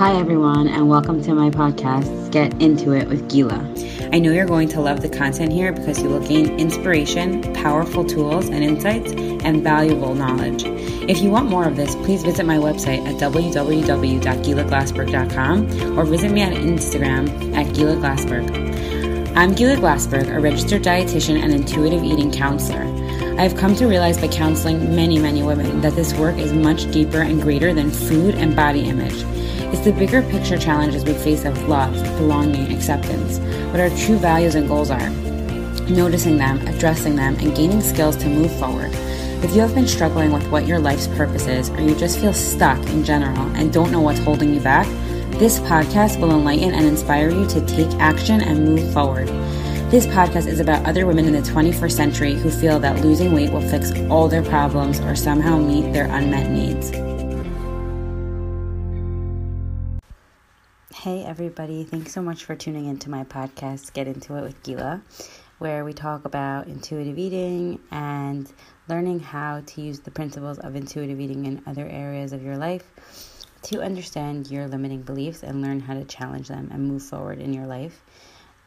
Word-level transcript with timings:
Hi, 0.00 0.16
everyone, 0.16 0.66
and 0.66 0.88
welcome 0.88 1.22
to 1.24 1.34
my 1.34 1.50
podcast, 1.50 2.30
Get 2.30 2.54
Into 2.62 2.92
It 2.92 3.06
with 3.06 3.28
Gila. 3.28 3.58
I 4.14 4.18
know 4.18 4.32
you're 4.32 4.46
going 4.46 4.70
to 4.70 4.80
love 4.80 5.02
the 5.02 5.10
content 5.10 5.52
here 5.52 5.74
because 5.74 6.02
you 6.02 6.08
will 6.08 6.26
gain 6.26 6.58
inspiration, 6.58 7.42
powerful 7.52 8.02
tools 8.02 8.48
and 8.48 8.64
insights, 8.64 9.12
and 9.12 9.62
valuable 9.62 10.14
knowledge. 10.14 10.64
If 11.06 11.20
you 11.20 11.28
want 11.28 11.50
more 11.50 11.66
of 11.66 11.76
this, 11.76 11.94
please 11.96 12.22
visit 12.22 12.46
my 12.46 12.56
website 12.56 13.06
at 13.06 13.16
www.gilaglassberg.com 13.16 15.98
or 15.98 16.04
visit 16.06 16.32
me 16.32 16.42
on 16.44 16.52
Instagram 16.52 17.54
at 17.54 17.74
Gila 17.74 17.96
Glassberg. 17.96 19.36
I'm 19.36 19.52
Gila 19.52 19.76
Glassberg, 19.76 20.34
a 20.34 20.40
registered 20.40 20.82
dietitian 20.82 21.42
and 21.42 21.52
intuitive 21.52 22.02
eating 22.02 22.32
counselor. 22.32 22.84
I 23.38 23.42
have 23.42 23.58
come 23.58 23.76
to 23.76 23.86
realize 23.86 24.18
by 24.18 24.28
counseling 24.28 24.96
many, 24.96 25.18
many 25.18 25.42
women 25.42 25.82
that 25.82 25.94
this 25.94 26.14
work 26.14 26.38
is 26.38 26.54
much 26.54 26.90
deeper 26.90 27.20
and 27.20 27.42
greater 27.42 27.74
than 27.74 27.90
food 27.90 28.34
and 28.36 28.56
body 28.56 28.88
image. 28.88 29.26
It's 29.72 29.84
the 29.84 29.92
bigger 29.92 30.22
picture 30.22 30.58
challenges 30.58 31.04
we 31.04 31.14
face 31.14 31.44
of 31.44 31.68
love, 31.68 31.94
belonging, 32.18 32.72
acceptance, 32.74 33.38
what 33.70 33.78
our 33.78 33.88
true 33.90 34.16
values 34.18 34.56
and 34.56 34.66
goals 34.66 34.90
are, 34.90 35.10
noticing 35.88 36.38
them, 36.38 36.58
addressing 36.66 37.14
them, 37.14 37.36
and 37.36 37.54
gaining 37.54 37.80
skills 37.80 38.16
to 38.16 38.28
move 38.28 38.52
forward. 38.58 38.90
If 39.44 39.54
you 39.54 39.60
have 39.60 39.74
been 39.74 39.86
struggling 39.86 40.32
with 40.32 40.50
what 40.50 40.66
your 40.66 40.80
life's 40.80 41.06
purpose 41.06 41.46
is, 41.46 41.70
or 41.70 41.80
you 41.82 41.94
just 41.94 42.18
feel 42.18 42.32
stuck 42.32 42.84
in 42.88 43.04
general 43.04 43.38
and 43.56 43.72
don't 43.72 43.92
know 43.92 44.00
what's 44.00 44.18
holding 44.18 44.52
you 44.52 44.60
back, 44.60 44.86
this 45.38 45.60
podcast 45.60 46.20
will 46.20 46.32
enlighten 46.32 46.74
and 46.74 46.84
inspire 46.84 47.30
you 47.30 47.46
to 47.46 47.64
take 47.66 47.88
action 48.00 48.42
and 48.42 48.64
move 48.64 48.92
forward. 48.92 49.28
This 49.88 50.04
podcast 50.06 50.48
is 50.48 50.58
about 50.58 50.84
other 50.84 51.06
women 51.06 51.26
in 51.26 51.32
the 51.32 51.48
21st 51.48 51.92
century 51.92 52.34
who 52.34 52.50
feel 52.50 52.80
that 52.80 53.04
losing 53.04 53.32
weight 53.32 53.52
will 53.52 53.66
fix 53.66 53.92
all 54.10 54.26
their 54.26 54.42
problems 54.42 54.98
or 54.98 55.14
somehow 55.14 55.58
meet 55.58 55.92
their 55.92 56.06
unmet 56.06 56.50
needs. 56.50 56.90
Hey, 61.00 61.24
everybody. 61.24 61.84
Thanks 61.84 62.12
so 62.12 62.20
much 62.20 62.44
for 62.44 62.54
tuning 62.54 62.84
into 62.84 63.08
my 63.08 63.24
podcast, 63.24 63.94
Get 63.94 64.06
Into 64.06 64.36
It 64.36 64.42
with 64.42 64.62
Gila, 64.62 65.00
where 65.56 65.82
we 65.82 65.94
talk 65.94 66.26
about 66.26 66.66
intuitive 66.66 67.18
eating 67.18 67.80
and 67.90 68.52
learning 68.86 69.20
how 69.20 69.62
to 69.64 69.80
use 69.80 70.00
the 70.00 70.10
principles 70.10 70.58
of 70.58 70.76
intuitive 70.76 71.18
eating 71.18 71.46
in 71.46 71.62
other 71.66 71.86
areas 71.86 72.34
of 72.34 72.42
your 72.42 72.58
life 72.58 72.84
to 73.62 73.80
understand 73.80 74.50
your 74.50 74.68
limiting 74.68 75.00
beliefs 75.00 75.42
and 75.42 75.62
learn 75.62 75.80
how 75.80 75.94
to 75.94 76.04
challenge 76.04 76.48
them 76.48 76.68
and 76.70 76.86
move 76.86 77.02
forward 77.02 77.38
in 77.38 77.54
your 77.54 77.66
life. 77.66 78.04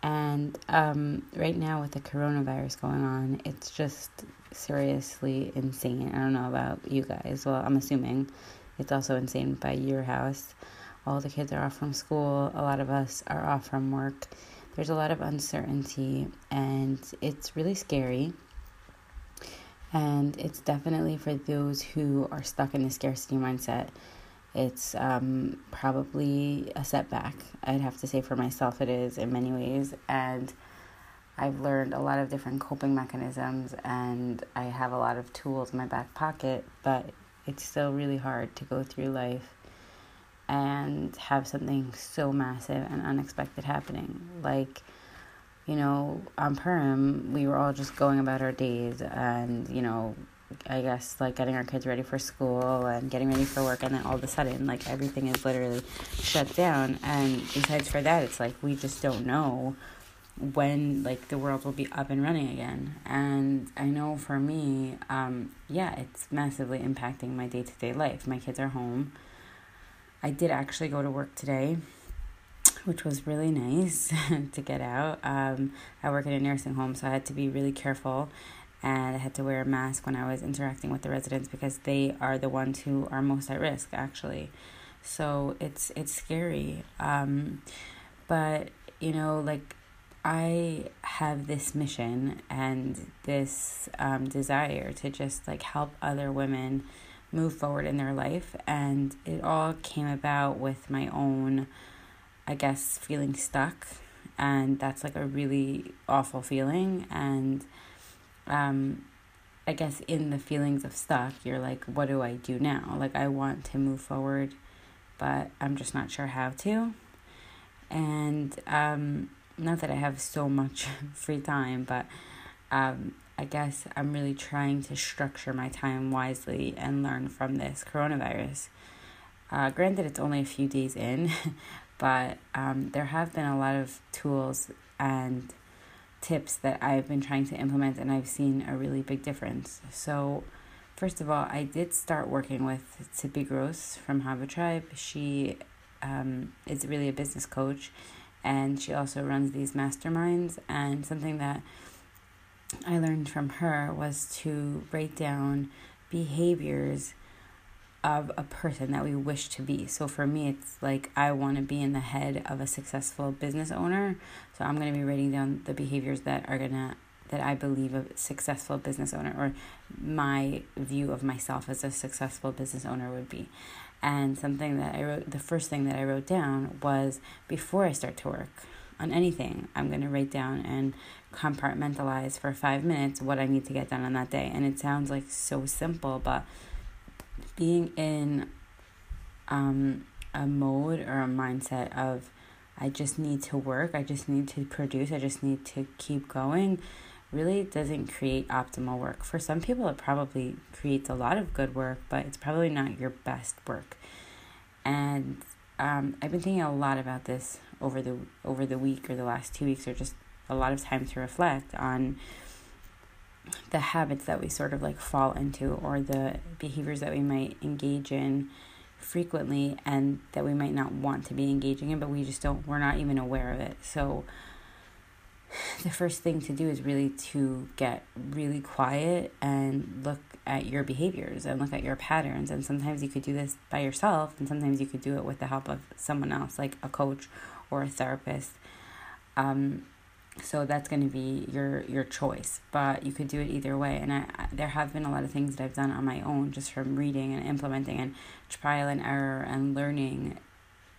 And 0.02 0.58
um, 0.70 1.28
right 1.36 1.56
now, 1.56 1.82
with 1.82 1.92
the 1.92 2.02
coronavirus 2.02 2.82
going 2.82 3.04
on, 3.04 3.42
it's 3.46 3.70
just 3.70 4.10
seriously 4.52 5.52
insane. 5.54 6.12
I 6.12 6.18
don't 6.18 6.34
know 6.34 6.48
about 6.48 6.80
you 6.92 7.04
guys. 7.04 7.44
Well, 7.46 7.62
I'm 7.64 7.78
assuming 7.78 8.32
it's 8.80 8.92
also 8.92 9.18
insane 9.18 9.54
by 9.54 9.74
your 9.74 10.02
house 10.02 10.56
all 11.06 11.20
the 11.20 11.30
kids 11.30 11.52
are 11.52 11.64
off 11.64 11.78
from 11.78 11.94
school, 11.94 12.52
a 12.54 12.62
lot 12.62 12.80
of 12.80 12.90
us 12.90 13.24
are 13.28 13.46
off 13.46 13.68
from 13.68 13.92
work. 13.92 14.28
There's 14.76 14.90
a 14.90 14.96
lot 14.96 15.12
of 15.12 15.22
uncertainty, 15.22 16.28
and 16.50 17.00
it's 17.22 17.56
really 17.56 17.76
scary. 17.76 18.34
And 19.92 20.36
it's 20.40 20.60
definitely 20.60 21.18
for 21.18 21.36
those 21.36 21.82
who 21.82 22.28
are 22.32 22.42
stuck 22.42 22.74
in 22.74 22.84
the 22.84 22.90
scarcity 22.90 23.36
mindset. 23.36 23.90
It's 24.56 24.96
um, 24.96 25.60
probably 25.72 26.72
a 26.76 26.84
setback. 26.84 27.36
I'd 27.64 27.82
have 27.82 28.00
to 28.02 28.08
say 28.08 28.22
for 28.22 28.36
myself, 28.36 28.82
it 28.82 28.90
is 28.90 29.18
in 29.18 29.32
many 29.32 29.52
ways. 29.52 29.94
And 30.08 30.52
I've 31.38 31.60
learned 31.60 31.94
a 31.94 32.00
lot 32.00 32.20
of 32.20 32.30
different 32.30 32.62
coping 32.62 32.96
mechanisms, 32.96 33.76
and 33.84 34.44
I 34.56 34.64
have 34.64 34.92
a 34.92 34.98
lot 34.98 35.18
of 35.18 35.32
tools 35.34 35.72
in 35.72 35.78
my 35.78 35.86
back 35.86 36.14
pocket, 36.14 36.64
but 36.82 37.10
it's 37.46 37.64
still 37.64 37.92
really 37.92 38.18
hard 38.18 38.56
to 38.56 38.66
go 38.66 38.84
through 38.84 39.10
life 39.10 39.56
and 40.48 41.16
have 41.16 41.48
something 41.48 41.94
so 41.94 42.32
massive 42.32 42.86
and 42.92 43.02
unexpected 43.02 43.64
happening. 43.64 44.30
Like, 44.42 44.84
you 45.66 45.76
know, 45.76 46.22
on 46.38 46.56
Purim, 46.56 47.32
we 47.34 47.48
were 47.48 47.58
all 47.58 47.74
just 47.74 47.96
going 47.96 48.20
about 48.20 48.42
our 48.42 48.52
days 48.52 49.02
and, 49.02 49.70
you 49.70 49.82
know, 49.82 50.16
I 50.68 50.82
guess 50.82 51.18
like 51.20 51.36
getting 51.36 51.56
our 51.56 51.64
kids 51.64 51.86
ready 51.86 52.04
for 52.04 52.20
school 52.20 52.86
and 52.86 53.10
getting 53.10 53.30
ready 53.30 53.46
for 53.46 53.64
work, 53.64 53.82
and 53.82 53.96
then 53.96 54.04
all 54.04 54.16
of 54.16 54.24
a 54.24 54.28
sudden, 54.28 54.68
like 54.68 54.88
everything 54.90 55.28
is 55.28 55.44
literally 55.44 55.82
shut 56.22 56.54
down. 56.56 57.00
And 57.04 57.42
besides 57.54 57.90
for 57.90 58.02
that, 58.02 58.24
it's 58.24 58.40
like 58.40 58.54
we 58.62 58.76
just 58.76 59.02
don't 59.02 59.26
know 59.26 59.76
when 60.40 61.04
like 61.04 61.28
the 61.30 61.38
world 61.38 61.64
will 61.64 61.72
be 61.72 61.92
up 61.92 62.10
and 62.10 62.24
running 62.24 62.50
again. 62.50 62.96
And 63.06 63.72
I 63.78 63.86
know 63.86 64.18
for 64.18 64.40
me, 64.40 64.98
um, 65.10 65.52
yeah, 65.70 66.00
it's 66.00 66.28
massively 66.32 66.80
impacting 66.80 67.36
my 67.36 67.48
day 67.48 67.64
to 67.64 67.74
day 67.74 67.94
life. 67.94 68.28
My 68.28 68.40
kids 68.40 68.60
are 68.60 68.70
home 68.70 69.14
I 70.24 70.32
did 70.32 70.50
actually 70.50 70.88
go 70.88 71.04
to 71.04 71.12
work 71.12 71.36
today, 71.36 71.78
which 72.86 73.04
was 73.04 73.28
really 73.28 73.52
nice 73.52 74.12
to 74.54 74.62
get 74.62 74.82
out. 74.82 75.20
Um, 75.22 75.74
I 76.02 76.10
work 76.10 76.26
in 76.26 76.34
a 76.34 76.40
nursing 76.40 76.76
home, 76.76 76.96
so 76.96 77.08
I 77.08 77.12
had 77.12 77.26
to 77.28 77.34
be 77.34 77.50
really 77.50 77.74
careful 77.74 78.30
and 78.84 79.16
I 79.16 79.18
had 79.18 79.34
to 79.36 79.44
wear 79.44 79.62
a 79.62 79.66
mask 79.66 80.06
when 80.06 80.16
I 80.16 80.30
was 80.30 80.44
interacting 80.44 80.90
with 80.90 81.02
the 81.02 81.10
residents 81.10 81.48
because 81.48 81.78
they 81.80 82.16
are 82.20 82.38
the 82.38 82.50
ones 82.50 82.82
who 82.82 83.08
are 83.10 83.22
most 83.22 83.50
at 83.50 83.60
risk 83.60 83.90
actually. 83.94 84.52
So 85.02 85.56
it's 85.60 85.92
it's 85.96 86.14
scary. 86.14 86.84
Um, 87.00 87.62
but 88.28 88.70
you 89.00 89.14
know, 89.14 89.40
like 89.40 89.76
I 90.26 90.90
have 91.02 91.48
this 91.48 91.74
mission 91.74 92.42
and 92.50 93.12
this 93.24 93.90
um, 94.00 94.28
desire 94.28 94.92
to 94.94 95.10
just 95.10 95.48
like 95.48 95.64
help 95.64 95.94
other 96.02 96.32
women 96.32 96.84
move 97.34 97.54
forward 97.54 97.86
in 97.86 97.98
their 97.98 98.14
life. 98.14 98.56
And 98.66 99.16
it 99.26 99.44
all 99.44 99.74
came 99.82 100.08
about 100.08 100.58
with 100.58 100.90
my 100.90 101.08
own, 101.08 101.68
I 102.48 102.56
guess, 102.56 102.98
feeling 102.98 103.34
stuck. 103.34 103.88
And 104.38 104.80
that's 104.80 105.04
like 105.04 105.16
a 105.16 105.26
really 105.26 105.94
awful 106.08 106.42
feeling. 106.42 107.08
And 107.12 107.66
um, 108.48 109.06
I 109.68 109.74
guess 109.74 110.02
in 110.08 110.30
the 110.30 110.38
feelings 110.38 110.86
of 110.86 110.96
stuck, 110.96 111.34
you're 111.44 111.60
like, 111.60 111.86
what 111.86 112.08
do 112.08 112.22
I 112.22 112.36
do 112.36 112.60
now? 112.60 112.96
Like, 112.98 113.16
I 113.16 113.28
want 113.28 113.66
to 113.66 113.78
move 113.78 114.02
forward, 114.02 114.54
but 115.18 115.50
I'm 115.60 115.76
just 115.76 115.94
not 115.94 116.12
sure 116.12 116.28
how 116.28 116.50
to. 116.50 116.94
And 117.90 118.60
um, 118.68 119.30
not 119.58 119.80
that 119.80 119.90
I 119.90 119.96
have 119.96 120.20
so 120.20 120.50
much 120.50 120.86
free 121.14 121.40
time, 121.40 121.84
but 121.84 122.06
um, 122.72 123.16
I 123.38 123.46
guess 123.46 123.86
I'm 123.96 124.14
really 124.14 124.34
trying 124.34 124.84
to 124.84 124.96
structure 124.96 125.54
my 125.54 125.70
time 125.70 126.12
wisely 126.12 126.74
and 126.78 127.04
learn 127.04 127.30
from 127.30 127.56
this 127.56 127.84
coronavirus. 127.92 128.68
Uh, 129.52 129.70
granted, 129.70 130.06
it's 130.06 130.20
only 130.20 130.40
a 130.40 130.46
few 130.46 130.68
days 130.68 130.96
in, 130.96 131.32
but 131.98 132.38
um, 132.56 132.90
there 132.92 133.06
have 133.06 133.34
been 133.34 133.46
a 133.46 133.58
lot 133.58 133.76
of 133.76 134.00
tools 134.12 134.72
and 135.00 135.54
tips 136.22 136.56
that 136.58 136.82
I've 136.82 137.08
been 137.08 137.22
trying 137.22 137.46
to 137.48 137.56
implement, 137.56 137.98
and 137.98 138.12
I've 138.12 138.28
seen 138.28 138.66
a 138.68 138.78
really 138.78 139.02
big 139.02 139.24
difference. 139.24 139.82
So, 139.92 140.44
first 140.96 141.20
of 141.20 141.30
all, 141.30 141.46
I 141.50 141.64
did 141.64 141.94
start 141.94 142.30
working 142.30 142.66
with 142.66 142.98
Tzippi 143.16 143.48
Gross 143.48 143.98
from 143.98 144.22
Hava 144.22 144.48
Tribe. 144.48 144.86
She 144.96 145.58
um, 146.02 146.54
is 146.66 146.86
really 146.86 147.10
a 147.10 147.14
business 147.14 147.46
coach, 147.46 147.92
and 148.44 148.82
she 148.82 148.94
also 148.94 149.22
runs 149.22 149.52
these 149.52 149.74
masterminds. 149.74 150.60
And 150.70 151.06
something 151.06 151.40
that 151.40 151.62
I 152.86 153.00
learned 153.00 153.30
from 153.30 153.50
her 153.50 153.94
was 153.94 154.36
to 154.42 154.84
write 154.92 155.16
down 155.16 155.70
behaviors 156.10 157.14
of 158.04 158.32
a 158.38 158.44
person 158.44 158.92
that 158.92 159.04
we 159.04 159.16
wish 159.16 159.48
to 159.50 159.62
be. 159.62 159.88
So 159.88 160.08
for 160.08 160.28
me, 160.28 160.50
it's 160.50 160.78
like 160.82 161.10
I 161.16 161.32
want 161.32 161.56
to 161.56 161.64
be 161.64 161.82
in 161.82 161.94
the 161.94 162.02
head 162.02 162.44
of 162.46 162.60
a 162.60 162.68
successful 162.68 163.32
business 163.32 163.72
owner. 163.72 164.18
So 164.58 164.66
I'm 164.66 164.76
going 164.76 164.92
to 164.92 164.98
be 164.98 165.06
writing 165.06 165.32
down 165.32 165.62
the 165.66 165.74
behaviors 165.74 166.22
that 166.22 166.48
are 166.50 166.58
going 166.58 166.72
to 166.72 166.96
that 167.30 167.42
I 167.42 167.56
believe 167.56 167.96
a 167.96 168.06
successful 168.16 168.78
business 168.78 169.12
owner 169.12 169.34
or 169.36 169.54
my 170.00 170.62
view 170.78 171.12
of 171.12 171.24
myself 171.24 171.68
as 171.68 171.84
a 171.84 171.90
successful 171.90 172.52
business 172.52 172.86
owner 172.86 173.12
would 173.12 173.28
be. 173.28 173.50
And 174.04 174.38
something 174.38 174.78
that 174.78 174.94
I 174.94 175.04
wrote, 175.04 175.32
the 175.32 175.40
first 175.40 175.70
thing 175.70 175.86
that 175.86 175.96
I 175.96 176.04
wrote 176.04 176.28
down 176.28 176.78
was 176.84 177.22
before 177.48 177.86
I 177.86 177.92
start 177.94 178.18
to 178.18 178.28
work 178.28 178.52
on 179.00 179.12
anything, 179.12 179.68
I'm 179.76 179.90
going 179.90 180.02
to 180.02 180.10
write 180.10 180.30
down 180.30 180.60
and 180.60 180.94
compartmentalize 181.36 182.40
for 182.40 182.54
five 182.54 182.84
minutes 182.84 183.22
what 183.22 183.40
I 183.40 183.46
need 183.46 183.66
to 183.66 183.74
get 183.74 183.90
done 183.90 184.04
on 184.04 184.14
that 184.14 184.30
day. 184.30 184.52
And 184.54 184.66
it 184.66 184.80
sounds 184.80 185.10
like 185.10 185.30
so 185.30 185.66
simple, 185.66 186.20
but 186.24 186.46
being 187.56 187.92
in 187.96 188.50
um, 189.48 190.06
a 190.34 190.46
mode 190.46 191.00
or 191.02 191.22
a 191.22 191.28
mindset 191.28 191.96
of 191.98 192.30
I 192.78 192.90
just 192.90 193.20
need 193.20 193.44
to 193.44 193.58
work, 193.58 193.94
I 193.94 194.04
just 194.04 194.28
need 194.28 194.48
to 194.50 194.66
produce, 194.66 195.12
I 195.12 195.20
just 195.20 195.44
need 195.44 195.66
to 195.68 195.88
keep 195.98 196.28
going 196.28 196.80
really 197.34 197.64
doesn't 197.64 198.08
create 198.08 198.48
optimal 198.48 198.98
work. 198.98 199.24
For 199.24 199.40
some 199.40 199.60
people, 199.60 199.88
it 199.90 199.98
probably 199.98 200.56
creates 200.72 201.10
a 201.10 201.16
lot 201.16 201.38
of 201.38 201.54
good 201.54 201.76
work, 201.76 202.00
but 202.08 202.26
it's 202.26 202.38
probably 202.38 202.70
not 202.70 203.00
your 203.00 203.10
best 203.10 203.56
work. 203.68 203.98
And 204.86 205.42
um, 205.80 206.16
I've 206.22 206.32
been 206.32 206.42
thinking 206.42 206.62
a 206.62 206.74
lot 206.74 206.98
about 206.98 207.26
this 207.26 207.60
over 207.82 208.02
the 208.02 208.18
over 208.46 208.66
the 208.66 208.78
week 208.78 209.10
or 209.10 209.16
the 209.16 209.24
last 209.24 209.54
two 209.54 209.66
weeks, 209.66 209.88
or 209.88 209.94
just 209.94 210.14
a 210.50 210.56
lot 210.56 210.74
of 210.74 210.82
time 210.84 211.06
to 211.06 211.20
reflect 211.20 211.74
on 211.76 212.18
the 213.72 213.80
habits 213.80 214.26
that 214.26 214.40
we 214.40 214.50
sort 214.50 214.74
of 214.74 214.82
like 214.82 215.00
fall 215.00 215.34
into 215.34 215.74
or 215.74 216.00
the 216.00 216.40
behaviors 216.60 217.00
that 217.02 217.12
we 217.12 217.20
might 217.20 217.58
engage 217.62 218.12
in 218.12 218.50
frequently 218.98 219.78
and 219.86 220.20
that 220.32 220.46
we 220.46 220.54
might 220.54 220.74
not 220.74 220.92
want 220.92 221.26
to 221.26 221.34
be 221.34 221.50
engaging 221.50 221.92
in, 221.92 222.00
but 222.00 222.10
we 222.10 222.24
just 222.24 222.42
don't, 222.42 222.66
we're 222.68 222.80
not 222.80 222.98
even 222.98 223.18
aware 223.18 223.52
of 223.52 223.60
it. 223.60 223.78
So, 223.82 224.24
the 225.84 225.92
first 225.92 226.24
thing 226.24 226.42
to 226.42 226.54
do 226.54 226.68
is 226.68 226.82
really 226.82 227.10
to 227.10 227.70
get 227.76 228.04
really 228.16 228.60
quiet 228.60 229.32
and 229.40 230.02
look 230.04 230.20
at 230.48 230.66
your 230.66 230.84
behaviors 230.84 231.46
and 231.46 231.62
look 231.62 231.72
at 231.74 231.84
your 231.84 231.96
patterns. 231.96 232.50
And 232.50 232.66
sometimes 232.66 233.04
you 233.04 233.10
could 233.10 233.22
do 233.22 233.34
this 233.34 233.58
by 233.70 233.80
yourself, 233.80 234.34
and 234.40 234.48
sometimes 234.48 234.82
you 234.82 234.88
could 234.88 235.02
do 235.02 235.16
it 235.16 235.24
with 235.24 235.40
the 235.40 235.48
help 235.48 235.70
of 235.70 235.82
someone 235.96 236.32
else, 236.32 236.58
like 236.58 236.78
a 236.82 236.90
coach 236.90 237.30
or 237.70 237.84
a 237.84 237.88
therapist. 237.88 238.52
Um, 239.38 239.86
so 240.42 240.66
that's 240.66 240.90
going 240.90 241.02
to 241.02 241.10
be 241.10 241.46
your 241.52 241.82
your 241.84 242.04
choice 242.04 242.60
but 242.72 243.06
you 243.06 243.12
could 243.12 243.28
do 243.28 243.40
it 243.40 243.50
either 243.50 243.78
way. 243.78 243.98
And 243.98 244.12
I, 244.12 244.26
I, 244.36 244.48
there 244.52 244.70
have 244.70 244.94
been 244.94 245.06
a 245.06 245.12
lot 245.12 245.24
of 245.24 245.32
things 245.32 245.56
that 245.56 245.64
i've 245.64 245.74
done 245.74 245.92
on 245.92 246.04
my 246.06 246.22
own 246.22 246.52
just 246.52 246.72
from 246.72 246.96
reading 246.96 247.34
and 247.34 247.46
implementing 247.46 248.00
and 248.00 248.16
trial 248.50 248.88
and 248.88 249.02
error 249.02 249.42
and 249.42 249.76
learning 249.76 250.40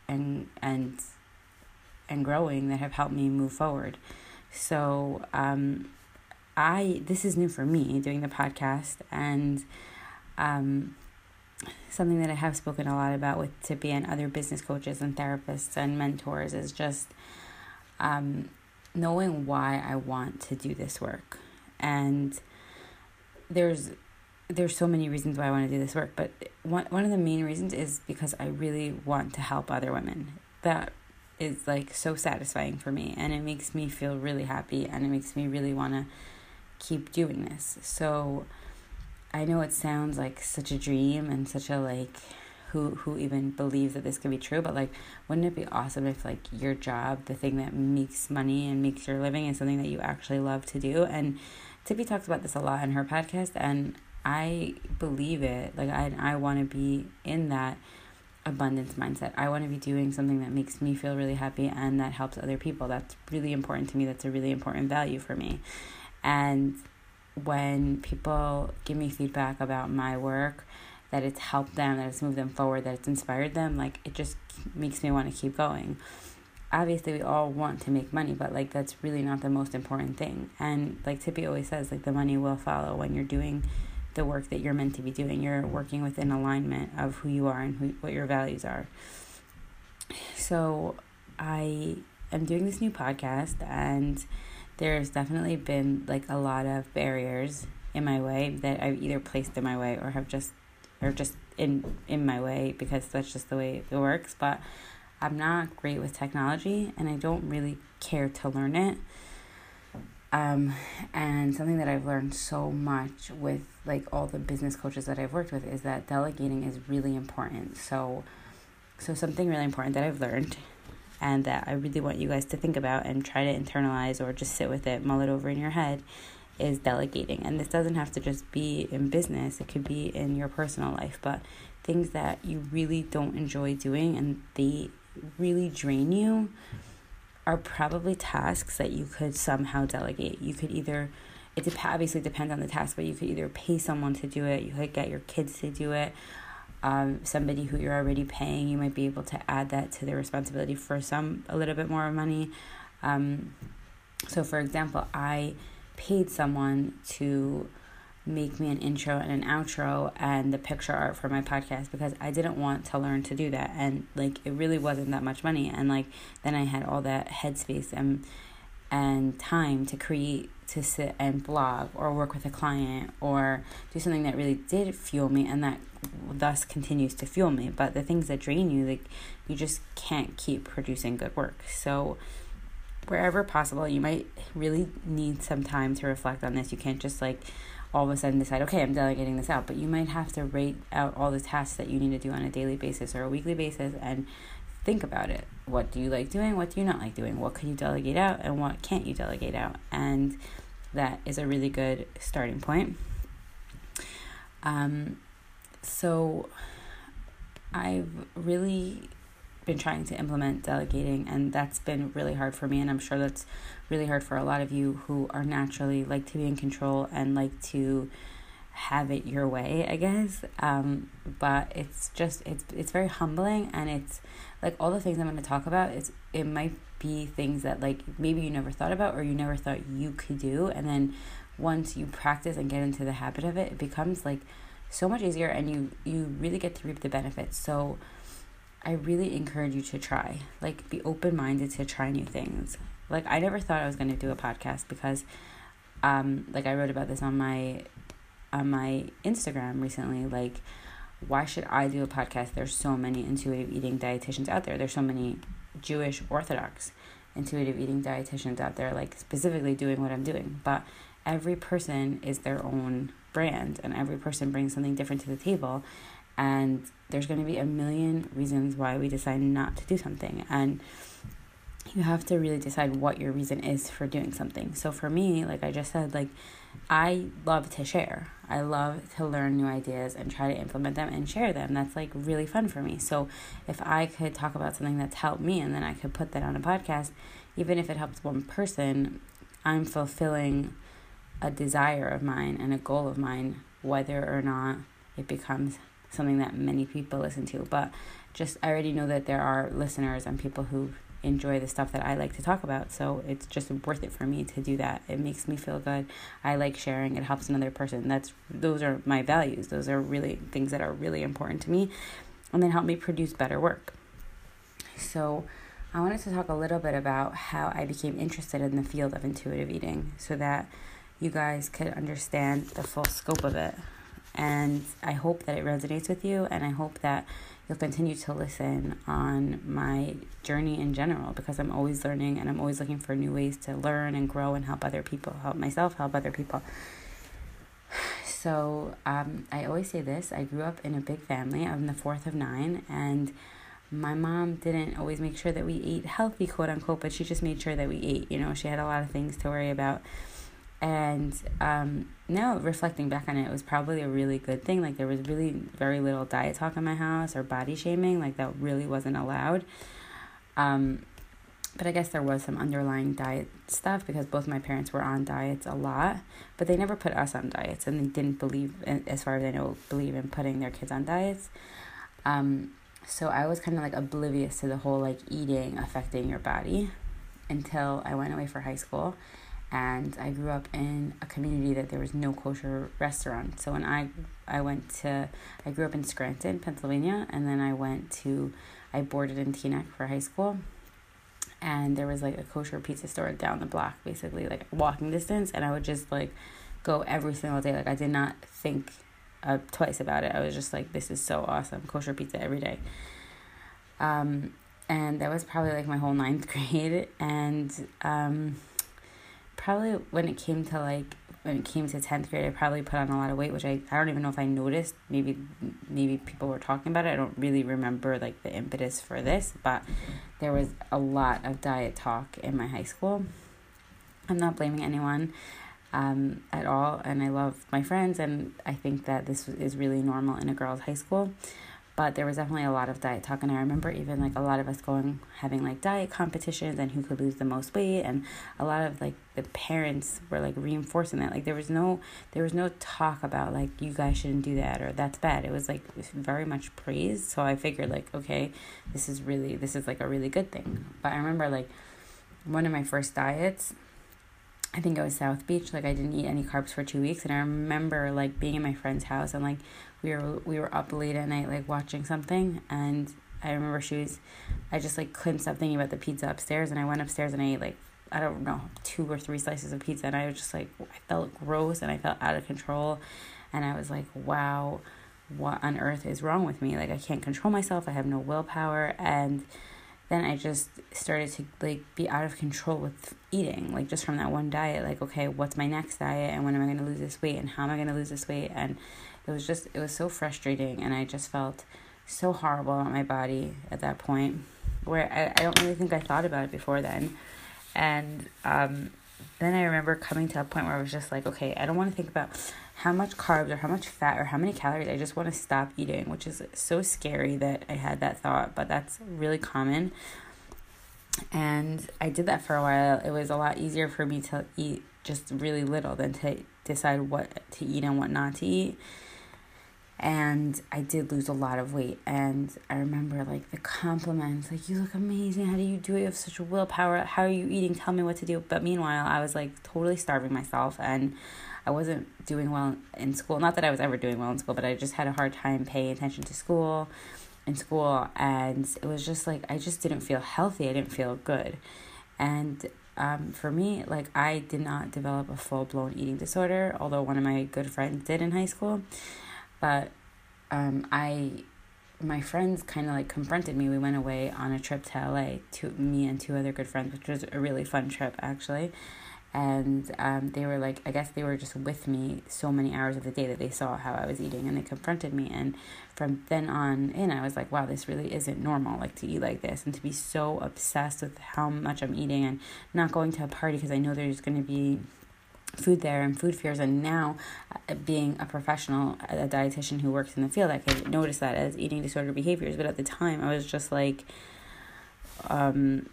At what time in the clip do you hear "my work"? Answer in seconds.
69.90-70.66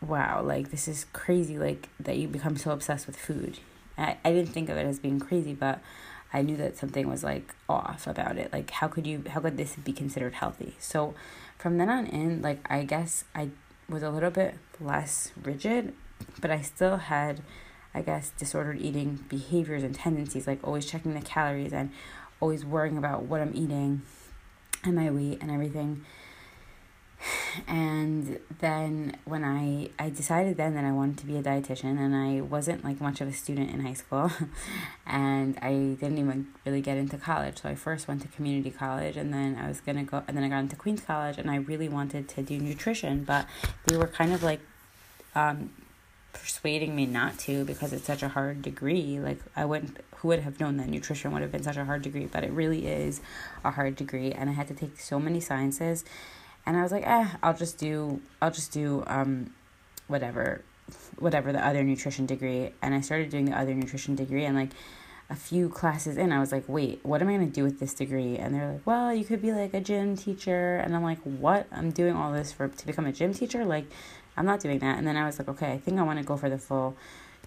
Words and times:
wow, 0.00 0.42
like 0.42 0.70
this 0.70 0.88
is 0.88 1.06
crazy, 1.12 1.58
like 1.58 1.88
that 1.98 2.16
you 2.16 2.28
become 2.28 2.56
so 2.56 2.70
obsessed 2.70 3.06
with 3.06 3.16
food. 3.16 3.58
I, 3.98 4.16
I 4.24 4.32
didn't 4.32 4.52
think 4.52 4.68
of 4.68 4.76
it 4.76 4.86
as 4.86 4.98
being 4.98 5.20
crazy, 5.20 5.54
but 5.54 5.80
I 6.32 6.42
knew 6.42 6.56
that 6.56 6.76
something 6.76 7.08
was 7.08 7.22
like 7.22 7.54
off 7.68 8.06
about 8.06 8.38
it. 8.38 8.52
Like 8.52 8.70
how 8.70 8.88
could 8.88 9.06
you 9.06 9.24
how 9.28 9.40
could 9.40 9.56
this 9.56 9.76
be 9.76 9.92
considered 9.92 10.34
healthy? 10.34 10.74
So 10.78 11.14
from 11.58 11.78
then 11.78 11.90
on 11.90 12.06
in, 12.06 12.42
like 12.42 12.70
I 12.70 12.84
guess 12.84 13.24
I 13.34 13.50
was 13.88 14.02
a 14.02 14.10
little 14.10 14.30
bit 14.30 14.56
less 14.80 15.32
rigid, 15.40 15.92
but 16.40 16.50
I 16.50 16.60
still 16.62 16.96
had 16.96 17.42
I 17.94 18.02
guess 18.02 18.30
disordered 18.38 18.80
eating 18.80 19.24
behaviors 19.28 19.82
and 19.82 19.94
tendencies, 19.94 20.46
like 20.46 20.60
always 20.62 20.86
checking 20.86 21.14
the 21.14 21.20
calories 21.20 21.72
and 21.72 21.90
always 22.40 22.64
worrying 22.64 22.96
about 22.96 23.24
what 23.24 23.40
I'm 23.40 23.52
eating 23.54 24.02
and 24.84 24.94
my 24.94 25.10
weight 25.10 25.38
and 25.40 25.50
everything. 25.50 26.04
And 27.66 28.38
then 28.60 29.16
when 29.24 29.44
I 29.44 29.90
I 29.98 30.08
decided 30.08 30.56
then 30.56 30.74
that 30.74 30.84
I 30.84 30.92
wanted 30.92 31.18
to 31.18 31.26
be 31.26 31.36
a 31.36 31.42
dietitian 31.42 31.98
and 31.98 32.14
I 32.14 32.40
wasn't 32.40 32.84
like 32.84 33.00
much 33.00 33.20
of 33.20 33.28
a 33.28 33.32
student 33.32 33.70
in 33.70 33.80
high 33.80 33.94
school 33.94 34.30
and 35.06 35.58
I 35.60 35.96
didn't 36.00 36.18
even 36.18 36.46
really 36.64 36.80
get 36.80 36.96
into 36.96 37.18
college. 37.18 37.60
So 37.60 37.68
I 37.68 37.74
first 37.74 38.08
went 38.08 38.22
to 38.22 38.28
community 38.28 38.70
college 38.70 39.16
and 39.16 39.34
then 39.34 39.56
I 39.60 39.68
was 39.68 39.80
gonna 39.80 40.04
go 40.04 40.22
and 40.26 40.36
then 40.36 40.44
I 40.44 40.48
got 40.48 40.60
into 40.60 40.76
Queens 40.76 41.02
College 41.02 41.38
and 41.38 41.50
I 41.50 41.56
really 41.56 41.88
wanted 41.88 42.28
to 42.28 42.42
do 42.42 42.58
nutrition 42.58 43.24
but 43.24 43.46
they 43.86 43.96
were 43.96 44.06
kind 44.06 44.32
of 44.32 44.42
like 44.42 44.60
um 45.34 45.70
persuading 46.32 46.94
me 46.94 47.06
not 47.06 47.38
to 47.38 47.64
because 47.64 47.92
it's 47.92 48.04
such 48.04 48.22
a 48.22 48.28
hard 48.28 48.62
degree 48.62 49.18
like 49.18 49.40
I 49.56 49.64
wouldn't 49.64 49.98
who 50.16 50.28
would 50.28 50.40
have 50.40 50.60
known 50.60 50.76
that 50.76 50.88
nutrition 50.88 51.32
would 51.32 51.42
have 51.42 51.50
been 51.50 51.62
such 51.62 51.76
a 51.76 51.84
hard 51.84 52.02
degree 52.02 52.26
but 52.26 52.44
it 52.44 52.52
really 52.52 52.86
is 52.86 53.20
a 53.64 53.70
hard 53.72 53.96
degree 53.96 54.32
and 54.32 54.48
I 54.48 54.52
had 54.52 54.68
to 54.68 54.74
take 54.74 55.00
so 55.00 55.18
many 55.18 55.40
sciences 55.40 56.04
and 56.66 56.76
I 56.76 56.82
was 56.82 56.92
like, 56.92 57.06
eh, 57.06 57.28
I'll 57.42 57.56
just 57.56 57.78
do, 57.78 58.20
I'll 58.40 58.50
just 58.50 58.72
do, 58.72 59.02
um, 59.06 59.52
whatever, 60.06 60.62
whatever 61.18 61.52
the 61.52 61.66
other 61.66 61.82
nutrition 61.82 62.26
degree. 62.26 62.72
And 62.82 62.94
I 62.94 63.00
started 63.00 63.30
doing 63.30 63.46
the 63.46 63.58
other 63.58 63.74
nutrition 63.74 64.14
degree, 64.14 64.44
and 64.44 64.56
like 64.56 64.70
a 65.30 65.36
few 65.36 65.68
classes 65.68 66.16
in, 66.16 66.32
I 66.32 66.40
was 66.40 66.52
like, 66.52 66.64
wait, 66.66 67.00
what 67.02 67.22
am 67.22 67.28
I 67.28 67.32
gonna 67.34 67.46
do 67.46 67.64
with 67.64 67.78
this 67.78 67.94
degree? 67.94 68.36
And 68.36 68.54
they're 68.54 68.72
like, 68.72 68.86
well, 68.86 69.14
you 69.14 69.24
could 69.24 69.40
be 69.40 69.52
like 69.52 69.72
a 69.72 69.80
gym 69.80 70.16
teacher. 70.16 70.76
And 70.76 70.94
I'm 70.94 71.02
like, 71.02 71.20
what? 71.22 71.66
I'm 71.70 71.90
doing 71.90 72.14
all 72.14 72.32
this 72.32 72.52
for 72.52 72.68
to 72.68 72.86
become 72.86 73.06
a 73.06 73.12
gym 73.12 73.32
teacher? 73.32 73.64
Like, 73.64 73.86
I'm 74.36 74.44
not 74.44 74.60
doing 74.60 74.80
that. 74.80 74.98
And 74.98 75.06
then 75.06 75.16
I 75.16 75.24
was 75.24 75.38
like, 75.38 75.48
okay, 75.48 75.72
I 75.72 75.78
think 75.78 75.98
I 75.98 76.02
want 76.02 76.18
to 76.18 76.24
go 76.24 76.36
for 76.36 76.50
the 76.50 76.58
full 76.58 76.96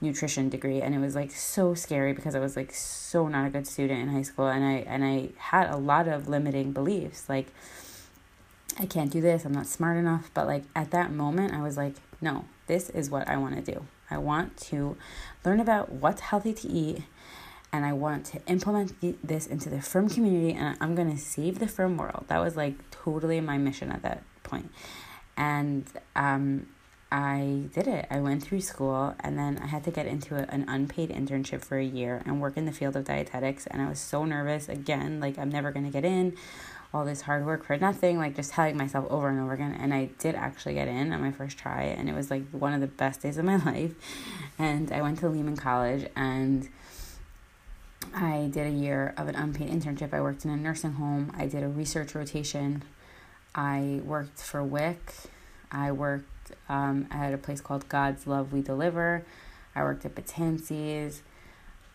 nutrition 0.02 0.50
degree 0.50 0.82
and 0.82 0.94
it 0.94 0.98
was 0.98 1.16
like 1.16 1.32
so 1.32 1.74
scary 1.74 2.12
because 2.12 2.36
I 2.36 2.40
was 2.40 2.58
like 2.58 2.74
so 2.74 3.30
not 3.30 3.48
a 3.48 3.50
good 3.50 3.66
student 3.66 4.02
in 4.02 4.10
high 4.10 4.24
school 4.24 4.48
and 4.48 4.62
I 4.62 4.84
and 4.86 5.02
I 5.02 5.30
had 5.38 5.70
a 5.70 5.78
lot 5.78 6.10
of 6.10 6.28
limiting 6.28 6.74
beliefs 6.74 7.30
like 7.30 7.48
I 8.80 8.86
can't 8.86 9.12
do 9.12 9.22
this, 9.22 9.46
I'm 9.46 9.54
not 9.54 9.68
smart 9.68 9.98
enough. 9.98 10.32
But 10.34 10.48
like 10.48 10.64
at 10.76 10.92
that 10.92 11.12
moment, 11.12 11.54
I 11.54 11.62
was 11.62 11.78
like, 11.78 11.96
no, 12.22 12.46
this 12.68 12.90
is 12.90 13.10
what 13.10 13.28
I 13.28 13.38
want 13.38 13.56
to 13.56 13.72
do. 13.74 13.86
I 14.10 14.18
want 14.18 14.58
to 14.58 14.98
learn 15.46 15.60
about 15.60 15.92
what's 15.92 16.22
healthy 16.22 16.54
to 16.54 16.68
eat 16.68 17.04
and 17.74 17.86
I 17.86 17.94
want 17.94 18.26
to 18.28 18.42
implement 18.46 18.94
this 19.28 19.48
into 19.48 19.70
the 19.70 19.82
frum 19.82 20.08
community 20.08 20.54
and 20.54 20.78
I'm 20.80 20.94
going 20.94 21.12
to 21.12 21.18
save 21.18 21.58
the 21.58 21.68
frum 21.68 21.98
world. 21.98 22.26
That 22.28 22.38
was 22.38 22.56
like 22.56 22.76
totally 22.92 23.42
my 23.42 23.58
mission 23.58 23.92
at 23.92 24.04
that 24.04 24.22
point. 24.44 24.72
And 25.36 25.86
um, 26.16 26.68
I 27.12 27.64
did 27.74 27.88
it. 27.88 28.06
I 28.12 28.20
went 28.20 28.44
through 28.44 28.62
school 28.62 29.16
and 29.20 29.40
then 29.40 29.58
I 29.58 29.66
had 29.66 29.84
to 29.86 29.92
get 29.92 30.06
into 30.06 30.36
a, 30.36 30.46
an 30.54 30.66
unpaid 30.68 31.10
internship 31.10 31.66
for 31.66 31.78
a 31.80 31.84
year 31.84 32.22
and 32.28 32.40
work 32.40 32.58
in 32.58 32.66
the 32.66 32.72
field 32.72 32.96
of 32.96 33.06
dietetics. 33.06 33.66
And 33.66 33.82
I 33.82 33.90
was 33.90 34.00
so 34.00 34.24
nervous 34.24 34.70
again, 34.70 35.20
like 35.20 35.40
I'm 35.40 35.50
never 35.50 35.72
going 35.72 35.86
to 35.86 35.92
get 35.92 36.06
in 36.06 36.38
all 36.94 37.06
this 37.06 37.22
hard 37.22 37.44
work 37.44 37.64
for 37.66 37.76
nothing, 37.76 38.20
like 38.20 38.36
just 38.36 38.52
telling 38.52 38.78
myself 38.78 39.08
over 39.10 39.28
and 39.28 39.40
over 39.40 39.54
again. 39.54 39.76
And 39.80 39.94
I 39.94 40.10
did 40.20 40.36
actually 40.36 40.76
get 40.76 40.88
in 40.88 41.12
on 41.12 41.22
my 41.22 41.32
first 41.32 41.58
try, 41.58 41.86
and 41.86 42.08
it 42.08 42.14
was 42.14 42.30
like 42.30 42.48
one 42.52 42.72
of 42.72 42.82
the 42.82 42.88
best 42.88 43.24
days 43.24 43.40
of 43.40 43.46
my 43.46 43.56
life. 43.66 43.96
And 44.60 44.92
I 44.92 45.02
went 45.02 45.18
to 45.20 45.30
Lehman 45.30 45.58
College 45.58 46.08
and 46.16 46.70
I 48.14 48.50
did 48.52 48.68
a 48.68 48.72
year 48.72 49.14
of 49.18 49.28
an 49.28 49.36
unpaid 49.36 49.70
internship. 49.70 50.14
I 50.14 50.22
worked 50.22 50.46
in 50.46 50.52
a 50.52 50.58
nursing 50.58 50.94
home, 50.94 51.34
I 51.38 51.48
did 51.48 51.64
a 51.64 51.68
research 51.68 52.14
rotation, 52.16 52.84
I 53.56 54.02
worked 54.04 54.40
for 54.40 54.64
WIC, 54.64 55.14
I 55.72 55.92
worked 55.92 56.52
um, 56.70 57.08
at 57.10 57.34
a 57.34 57.38
place 57.38 57.62
called 57.62 57.90
God's 57.90 58.28
Love 58.28 58.54
We 58.54 58.62
Deliver, 58.62 59.26
I 59.76 59.84
worked 59.84 60.06
at 60.06 60.16
Betances. 60.16 61.22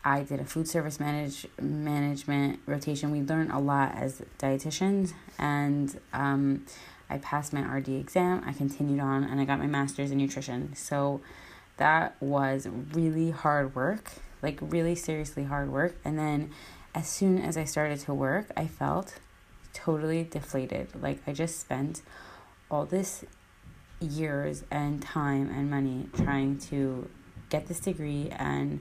I 0.04 0.22
did 0.22 0.40
a 0.40 0.44
food 0.44 0.68
service 0.68 1.00
manage 1.00 1.46
management 1.61 2.61
rotation. 2.66 3.11
We 3.11 3.22
learned 3.22 3.50
a 3.50 3.59
lot 3.59 3.94
as 3.94 4.22
dietitians, 4.38 5.12
and 5.38 6.00
um, 6.12 6.64
I 7.11 7.18
passed 7.18 7.52
my 7.52 7.61
RD 7.61 7.88
exam. 7.88 8.42
I 8.46 8.52
continued 8.52 9.00
on, 9.00 9.24
and 9.24 9.40
I 9.40 9.44
got 9.44 9.59
my 9.59 9.66
master's 9.66 10.11
in 10.11 10.18
nutrition. 10.18 10.74
So 10.74 11.20
that 11.76 12.16
was 12.20 12.68
really 12.92 13.31
hard 13.31 13.74
work, 13.74 14.12
like 14.42 14.59
really 14.61 14.94
seriously 14.94 15.44
hard 15.44 15.70
work. 15.70 15.96
And 16.05 16.18
then 16.18 16.51
as 16.94 17.09
soon 17.09 17.38
as 17.38 17.57
I 17.57 17.64
started 17.64 18.01
to 18.01 18.14
work, 18.14 18.51
I 18.57 18.66
felt 18.66 19.18
totally 19.72 20.24
deflated. 20.24 20.88
Like 21.01 21.20
I 21.27 21.33
just 21.33 21.61
spent 21.61 22.03
all 22.70 22.85
this 22.85 23.24
years 24.01 24.64
and 24.70 25.03
time 25.03 25.51
and 25.51 25.70
money 25.70 26.09
trying 26.16 26.59
to 26.59 27.09
get 27.51 27.66
this 27.66 27.81
degree 27.81 28.29
and 28.31 28.81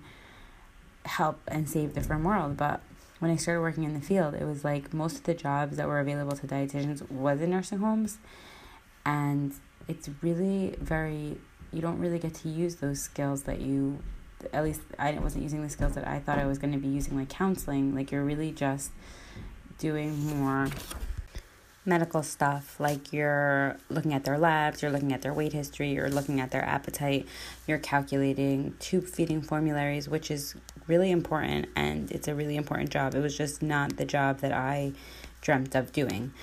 help 1.05 1.39
and 1.47 1.69
save 1.69 1.95
the 1.95 2.01
frum 2.01 2.23
world. 2.23 2.57
But 2.57 2.81
when 3.19 3.31
I 3.31 3.35
started 3.35 3.61
working 3.61 3.83
in 3.83 3.93
the 3.93 4.01
field, 4.01 4.35
it 4.35 4.45
was 4.45 4.63
like 4.63 4.93
most 4.93 5.17
of 5.17 5.23
the 5.23 5.33
jobs 5.33 5.77
that 5.77 5.87
were 5.87 5.99
available 5.99 6.35
to 6.35 6.47
dietitians 6.47 7.09
was 7.09 7.41
in 7.41 7.51
nursing 7.51 7.79
homes. 7.79 8.19
And 9.05 9.53
it's 9.87 10.09
really 10.21 10.75
very, 10.79 11.37
you 11.71 11.81
don't 11.81 11.99
really 11.99 12.19
get 12.19 12.33
to 12.35 12.49
use 12.49 12.75
those 12.75 13.01
skills 13.01 13.43
that 13.43 13.61
you, 13.61 13.99
at 14.53 14.63
least 14.63 14.81
I 14.99 15.13
wasn't 15.13 15.43
using 15.43 15.63
the 15.63 15.69
skills 15.69 15.93
that 15.95 16.07
I 16.07 16.19
thought 16.19 16.37
I 16.37 16.45
was 16.45 16.57
going 16.57 16.73
to 16.73 16.79
be 16.79 16.87
using, 16.87 17.17
like 17.17 17.29
counseling. 17.29 17.95
Like 17.95 18.11
you're 18.11 18.23
really 18.23 18.51
just 18.51 18.91
doing 19.77 20.25
more 20.37 20.69
medical 21.85 22.21
stuff 22.21 22.79
like 22.79 23.13
you're 23.13 23.77
looking 23.89 24.13
at 24.13 24.25
their 24.25 24.37
labs, 24.37 24.81
you're 24.81 24.91
looking 24.91 25.13
at 25.13 25.21
their 25.21 25.33
weight 25.33 25.53
history, 25.53 25.91
you're 25.91 26.09
looking 26.09 26.41
at 26.41 26.51
their 26.51 26.63
appetite, 26.63 27.25
you're 27.65 27.77
calculating 27.77 28.75
tube 28.79 29.05
feeding 29.05 29.41
formularies, 29.41 30.09
which 30.09 30.29
is 30.29 30.55
really 30.87 31.09
important 31.09 31.67
and 31.75 32.11
it's 32.11 32.27
a 32.27 32.35
really 32.35 32.57
important 32.57 32.89
job. 32.89 33.15
It 33.15 33.19
was 33.19 33.37
just 33.37 33.61
not 33.61 33.95
the 33.95 34.05
job 34.05 34.39
that 34.39 34.51
I 34.51 34.91
dreamt 35.41 35.75
of 35.75 35.93
doing. 35.93 36.33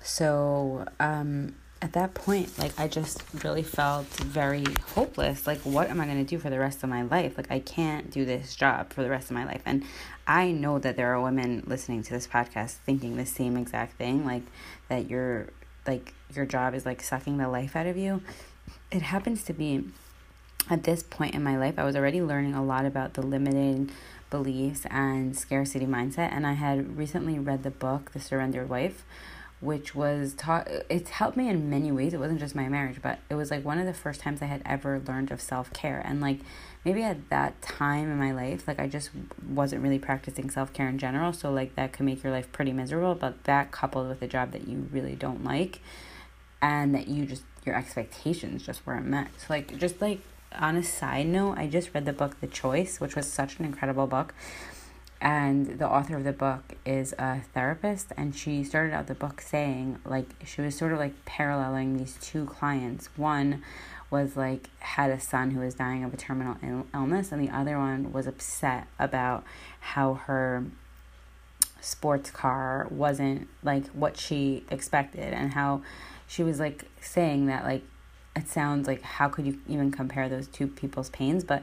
So, 0.00 0.86
um, 1.00 1.56
at 1.82 1.92
that 1.92 2.14
point, 2.14 2.58
like 2.58 2.78
I 2.78 2.88
just 2.88 3.22
really 3.44 3.62
felt 3.62 4.06
very 4.06 4.64
hopeless. 4.94 5.46
Like, 5.46 5.58
what 5.60 5.90
am 5.90 6.00
I 6.00 6.06
going 6.06 6.24
to 6.24 6.24
do 6.24 6.38
for 6.38 6.48
the 6.48 6.58
rest 6.58 6.82
of 6.82 6.88
my 6.88 7.02
life? 7.02 7.36
Like, 7.36 7.50
I 7.50 7.58
can't 7.58 8.10
do 8.10 8.24
this 8.24 8.56
job 8.56 8.92
for 8.92 9.02
the 9.02 9.10
rest 9.10 9.30
of 9.30 9.34
my 9.34 9.44
life. 9.44 9.62
And 9.66 9.84
I 10.26 10.50
know 10.52 10.78
that 10.78 10.96
there 10.96 11.14
are 11.14 11.20
women 11.20 11.62
listening 11.66 12.02
to 12.04 12.14
this 12.14 12.26
podcast 12.26 12.76
thinking 12.86 13.16
the 13.16 13.26
same 13.26 13.56
exact 13.56 13.98
thing, 13.98 14.24
like 14.24 14.42
that 14.88 15.10
your 15.10 15.48
like 15.86 16.14
your 16.34 16.46
job 16.46 16.74
is 16.74 16.84
like 16.84 17.02
sucking 17.02 17.36
the 17.38 17.48
life 17.48 17.76
out 17.76 17.86
of 17.86 17.96
you. 17.96 18.22
It 18.90 19.02
happens 19.02 19.44
to 19.44 19.52
be 19.52 19.84
at 20.68 20.82
this 20.82 21.02
point 21.02 21.34
in 21.34 21.42
my 21.42 21.56
life, 21.56 21.78
I 21.78 21.84
was 21.84 21.94
already 21.94 22.20
learning 22.20 22.54
a 22.54 22.64
lot 22.64 22.86
about 22.86 23.14
the 23.14 23.22
limiting 23.22 23.90
beliefs 24.30 24.84
and 24.90 25.36
scarcity 25.36 25.86
mindset, 25.86 26.32
and 26.32 26.46
I 26.46 26.54
had 26.54 26.96
recently 26.96 27.38
read 27.38 27.62
the 27.62 27.70
book 27.70 28.10
The 28.12 28.20
Surrendered 28.20 28.68
Wife 28.68 29.04
which 29.60 29.94
was 29.94 30.34
taught 30.34 30.68
it's 30.90 31.10
helped 31.10 31.36
me 31.36 31.48
in 31.48 31.70
many 31.70 31.90
ways. 31.90 32.12
It 32.12 32.20
wasn't 32.20 32.40
just 32.40 32.54
my 32.54 32.68
marriage 32.68 33.00
but 33.02 33.18
it 33.30 33.34
was 33.34 33.50
like 33.50 33.64
one 33.64 33.78
of 33.78 33.86
the 33.86 33.94
first 33.94 34.20
times 34.20 34.42
i 34.42 34.46
had 34.46 34.62
ever 34.66 35.00
learned 35.06 35.30
of 35.30 35.40
self-care. 35.40 36.02
And 36.04 36.20
like 36.20 36.40
maybe 36.84 37.02
at 37.02 37.30
that 37.30 37.60
time 37.62 38.10
in 38.10 38.18
my 38.18 38.32
life 38.32 38.68
like 38.68 38.78
i 38.78 38.86
just 38.86 39.10
wasn't 39.48 39.82
really 39.82 39.98
practicing 39.98 40.50
self-care 40.50 40.88
in 40.88 40.98
general. 40.98 41.32
So 41.32 41.50
like 41.50 41.74
that 41.76 41.92
could 41.92 42.06
make 42.06 42.22
your 42.22 42.32
life 42.32 42.50
pretty 42.52 42.72
miserable 42.72 43.14
but 43.14 43.44
that 43.44 43.72
coupled 43.72 44.08
with 44.08 44.22
a 44.22 44.28
job 44.28 44.52
that 44.52 44.68
you 44.68 44.88
really 44.92 45.14
don't 45.14 45.42
like 45.44 45.80
and 46.60 46.94
that 46.94 47.08
you 47.08 47.26
just 47.26 47.44
your 47.64 47.74
expectations 47.74 48.64
just 48.64 48.86
weren't 48.86 49.06
met. 49.06 49.28
So 49.38 49.46
like 49.50 49.76
just 49.78 50.00
like 50.00 50.20
on 50.52 50.76
a 50.76 50.82
side 50.82 51.26
note 51.26 51.58
i 51.58 51.66
just 51.66 51.92
read 51.92 52.06
the 52.06 52.12
book 52.12 52.40
the 52.40 52.46
choice 52.46 53.00
which 53.00 53.16
was 53.16 53.30
such 53.30 53.58
an 53.58 53.64
incredible 53.64 54.06
book 54.06 54.32
and 55.20 55.78
the 55.78 55.88
author 55.88 56.16
of 56.16 56.24
the 56.24 56.32
book 56.32 56.74
is 56.84 57.14
a 57.18 57.40
therapist 57.54 58.12
and 58.16 58.34
she 58.34 58.62
started 58.62 58.92
out 58.92 59.06
the 59.06 59.14
book 59.14 59.40
saying 59.40 59.98
like 60.04 60.28
she 60.44 60.60
was 60.60 60.76
sort 60.76 60.92
of 60.92 60.98
like 60.98 61.24
paralleling 61.24 61.96
these 61.96 62.18
two 62.20 62.44
clients. 62.46 63.08
One 63.16 63.62
was 64.10 64.36
like 64.36 64.68
had 64.80 65.10
a 65.10 65.18
son 65.18 65.52
who 65.52 65.60
was 65.60 65.74
dying 65.74 66.04
of 66.04 66.12
a 66.12 66.16
terminal 66.16 66.56
Ill- 66.62 66.86
illness 66.94 67.32
and 67.32 67.42
the 67.42 67.54
other 67.54 67.78
one 67.78 68.12
was 68.12 68.26
upset 68.26 68.86
about 68.98 69.42
how 69.80 70.14
her 70.14 70.64
sports 71.80 72.30
car 72.30 72.86
wasn't 72.90 73.48
like 73.62 73.86
what 73.88 74.18
she 74.18 74.64
expected 74.70 75.32
and 75.32 75.54
how 75.54 75.82
she 76.26 76.42
was 76.42 76.60
like 76.60 76.84
saying 77.00 77.46
that 77.46 77.64
like 77.64 77.82
it 78.34 78.48
sounds 78.48 78.86
like 78.86 79.00
how 79.02 79.28
could 79.28 79.46
you 79.46 79.58
even 79.66 79.90
compare 79.90 80.28
those 80.28 80.46
two 80.46 80.66
people's 80.66 81.08
pains? 81.08 81.42
But 81.42 81.62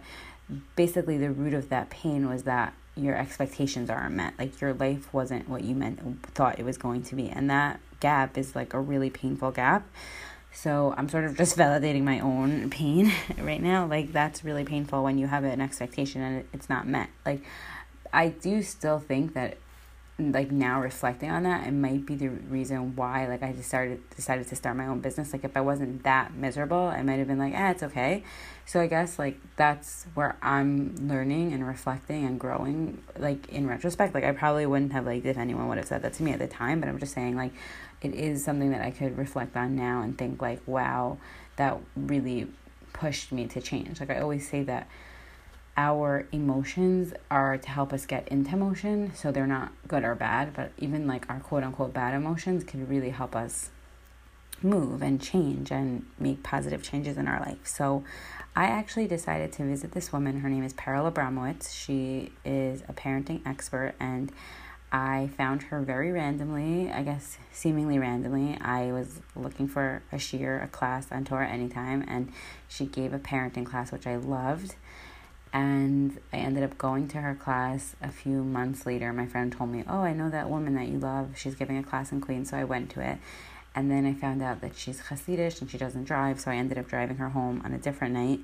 basically 0.75 1.19
the 1.19 1.29
root 1.29 1.53
of 1.53 1.69
that 1.69 1.91
pain 1.91 2.27
was 2.27 2.43
that 2.43 2.73
your 2.95 3.15
expectations 3.15 3.89
aren't 3.89 4.15
met. 4.15 4.33
Like 4.37 4.59
your 4.61 4.73
life 4.73 5.13
wasn't 5.13 5.49
what 5.49 5.63
you 5.63 5.75
meant 5.75 5.99
thought 6.33 6.59
it 6.59 6.65
was 6.65 6.77
going 6.77 7.03
to 7.03 7.15
be. 7.15 7.29
And 7.29 7.49
that 7.49 7.79
gap 7.99 8.37
is 8.37 8.55
like 8.55 8.73
a 8.73 8.79
really 8.79 9.09
painful 9.09 9.51
gap. 9.51 9.87
So 10.55 10.93
i'm 10.97 11.09
sort 11.09 11.23
of 11.25 11.35
just 11.35 11.57
validating 11.57 12.03
my 12.03 12.19
own 12.19 12.69
pain 12.69 13.11
right 13.39 13.61
now. 13.61 13.85
Like 13.85 14.11
that's 14.11 14.43
really 14.43 14.63
painful 14.63 15.03
when 15.03 15.17
you 15.17 15.27
have 15.27 15.43
an 15.43 15.61
expectation 15.61 16.21
and 16.21 16.45
it's 16.53 16.69
not 16.69 16.87
met. 16.87 17.09
Like 17.25 17.43
i 18.11 18.27
do 18.27 18.61
still 18.61 18.99
think 18.99 19.33
that 19.33 19.57
like 20.19 20.51
now 20.51 20.79
reflecting 20.79 21.31
on 21.31 21.43
that, 21.43 21.65
it 21.65 21.71
might 21.71 22.05
be 22.05 22.15
the 22.15 22.29
reason 22.29 22.95
why 22.95 23.27
like 23.27 23.41
I 23.41 23.51
decided 23.51 24.07
decided 24.15 24.47
to 24.47 24.55
start 24.55 24.75
my 24.75 24.85
own 24.85 24.99
business. 24.99 25.33
Like 25.33 25.43
if 25.43 25.57
I 25.57 25.61
wasn't 25.61 26.03
that 26.03 26.35
miserable, 26.35 26.77
I 26.77 27.01
might 27.01 27.17
have 27.17 27.27
been 27.27 27.39
like, 27.39 27.53
ah, 27.55 27.67
eh, 27.67 27.71
it's 27.71 27.83
okay. 27.83 28.23
So 28.65 28.79
I 28.79 28.87
guess 28.87 29.17
like 29.17 29.39
that's 29.55 30.05
where 30.13 30.37
I'm 30.41 30.95
learning 31.07 31.51
and 31.53 31.65
reflecting 31.65 32.25
and 32.25 32.39
growing. 32.39 33.01
Like 33.17 33.49
in 33.49 33.67
retrospect, 33.67 34.13
like 34.13 34.23
I 34.23 34.33
probably 34.33 34.67
wouldn't 34.67 34.93
have 34.93 35.05
like 35.05 35.25
if 35.25 35.37
anyone 35.37 35.67
would 35.67 35.77
have 35.77 35.87
said 35.87 36.03
that 36.03 36.13
to 36.13 36.23
me 36.23 36.31
at 36.31 36.39
the 36.39 36.47
time, 36.47 36.79
but 36.79 36.89
I'm 36.89 36.99
just 36.99 37.13
saying 37.13 37.35
like 37.35 37.53
it 38.01 38.13
is 38.13 38.43
something 38.43 38.69
that 38.69 38.81
I 38.81 38.91
could 38.91 39.17
reflect 39.17 39.57
on 39.57 39.75
now 39.75 40.01
and 40.01 40.15
think 40.15 40.41
like, 40.41 40.61
wow, 40.67 41.17
that 41.55 41.79
really 41.95 42.47
pushed 42.93 43.31
me 43.31 43.47
to 43.47 43.61
change. 43.61 43.99
Like 43.99 44.11
I 44.11 44.19
always 44.19 44.47
say 44.47 44.61
that 44.63 44.87
our 45.75 46.27
emotions 46.31 47.13
are 47.31 47.57
to 47.57 47.69
help 47.69 47.91
us 47.93 48.05
get 48.05 48.27
into 48.27 48.55
motion 48.55 49.11
so 49.15 49.31
they're 49.31 49.47
not 49.47 49.71
good 49.87 50.03
or 50.03 50.13
bad 50.13 50.53
but 50.53 50.71
even 50.77 51.07
like 51.07 51.27
our 51.29 51.39
quote 51.39 51.63
unquote 51.63 51.93
bad 51.93 52.13
emotions 52.13 52.63
can 52.63 52.87
really 52.87 53.09
help 53.09 53.35
us 53.35 53.71
move 54.63 55.01
and 55.01 55.21
change 55.21 55.71
and 55.71 56.05
make 56.17 56.41
positive 56.43 56.81
changes 56.81 57.17
in 57.17 57.27
our 57.27 57.39
life. 57.39 57.59
So 57.63 58.03
i 58.55 58.65
actually 58.65 59.07
decided 59.07 59.51
to 59.53 59.63
visit 59.63 59.93
this 59.93 60.13
woman. 60.13 60.39
Her 60.41 60.49
name 60.49 60.63
is 60.63 60.73
Perel 60.73 61.11
Abramowitz. 61.11 61.73
She 61.73 62.31
is 62.45 62.83
a 62.87 62.93
parenting 62.93 63.41
expert 63.45 63.95
and 63.99 64.31
I 64.91 65.31
found 65.35 65.63
her 65.63 65.81
very 65.81 66.11
randomly, 66.11 66.91
I 66.91 67.01
guess 67.01 67.39
seemingly 67.51 67.97
randomly. 67.97 68.59
I 68.61 68.91
was 68.91 69.21
looking 69.35 69.67
for 69.67 70.03
a 70.11 70.17
shiur, 70.17 70.63
a 70.63 70.67
class 70.67 71.11
on 71.11 71.25
Torah 71.25 71.47
anytime, 71.47 72.05
and 72.07 72.31
she 72.67 72.85
gave 72.85 73.11
a 73.11 73.17
parenting 73.17 73.65
class, 73.65 73.91
which 73.91 74.05
I 74.05 74.17
loved 74.17 74.75
and 75.53 76.19
I 76.33 76.37
ended 76.37 76.63
up 76.63 76.79
going 76.79 77.07
to 77.09 77.19
her 77.19 77.35
class 77.35 77.95
a 78.01 78.09
few 78.09 78.43
months 78.43 78.87
later. 78.87 79.13
My 79.13 79.27
friend 79.27 79.51
told 79.51 79.69
me, 79.69 79.83
Oh, 79.87 79.99
I 79.99 80.11
know 80.11 80.29
that 80.31 80.49
woman 80.49 80.73
that 80.73 80.87
you 80.87 80.97
love. 80.97 81.37
She's 81.37 81.53
giving 81.53 81.77
a 81.77 81.83
class 81.83 82.11
in 82.11 82.21
Queens. 82.21 82.49
So 82.49 82.57
I 82.57 82.63
went 82.63 82.89
to 82.91 83.01
it. 83.01 83.19
And 83.75 83.89
then 83.89 84.05
I 84.05 84.13
found 84.15 84.41
out 84.41 84.61
that 84.61 84.75
she's 84.75 85.01
Hasidish 85.01 85.61
and 85.61 85.69
she 85.69 85.77
doesn't 85.77 86.05
drive. 86.05 86.39
So 86.39 86.49
I 86.49 86.55
ended 86.55 86.79
up 86.79 86.87
driving 86.87 87.17
her 87.17 87.29
home 87.29 87.61
on 87.63 87.71
a 87.71 87.77
different 87.77 88.15
night. 88.15 88.39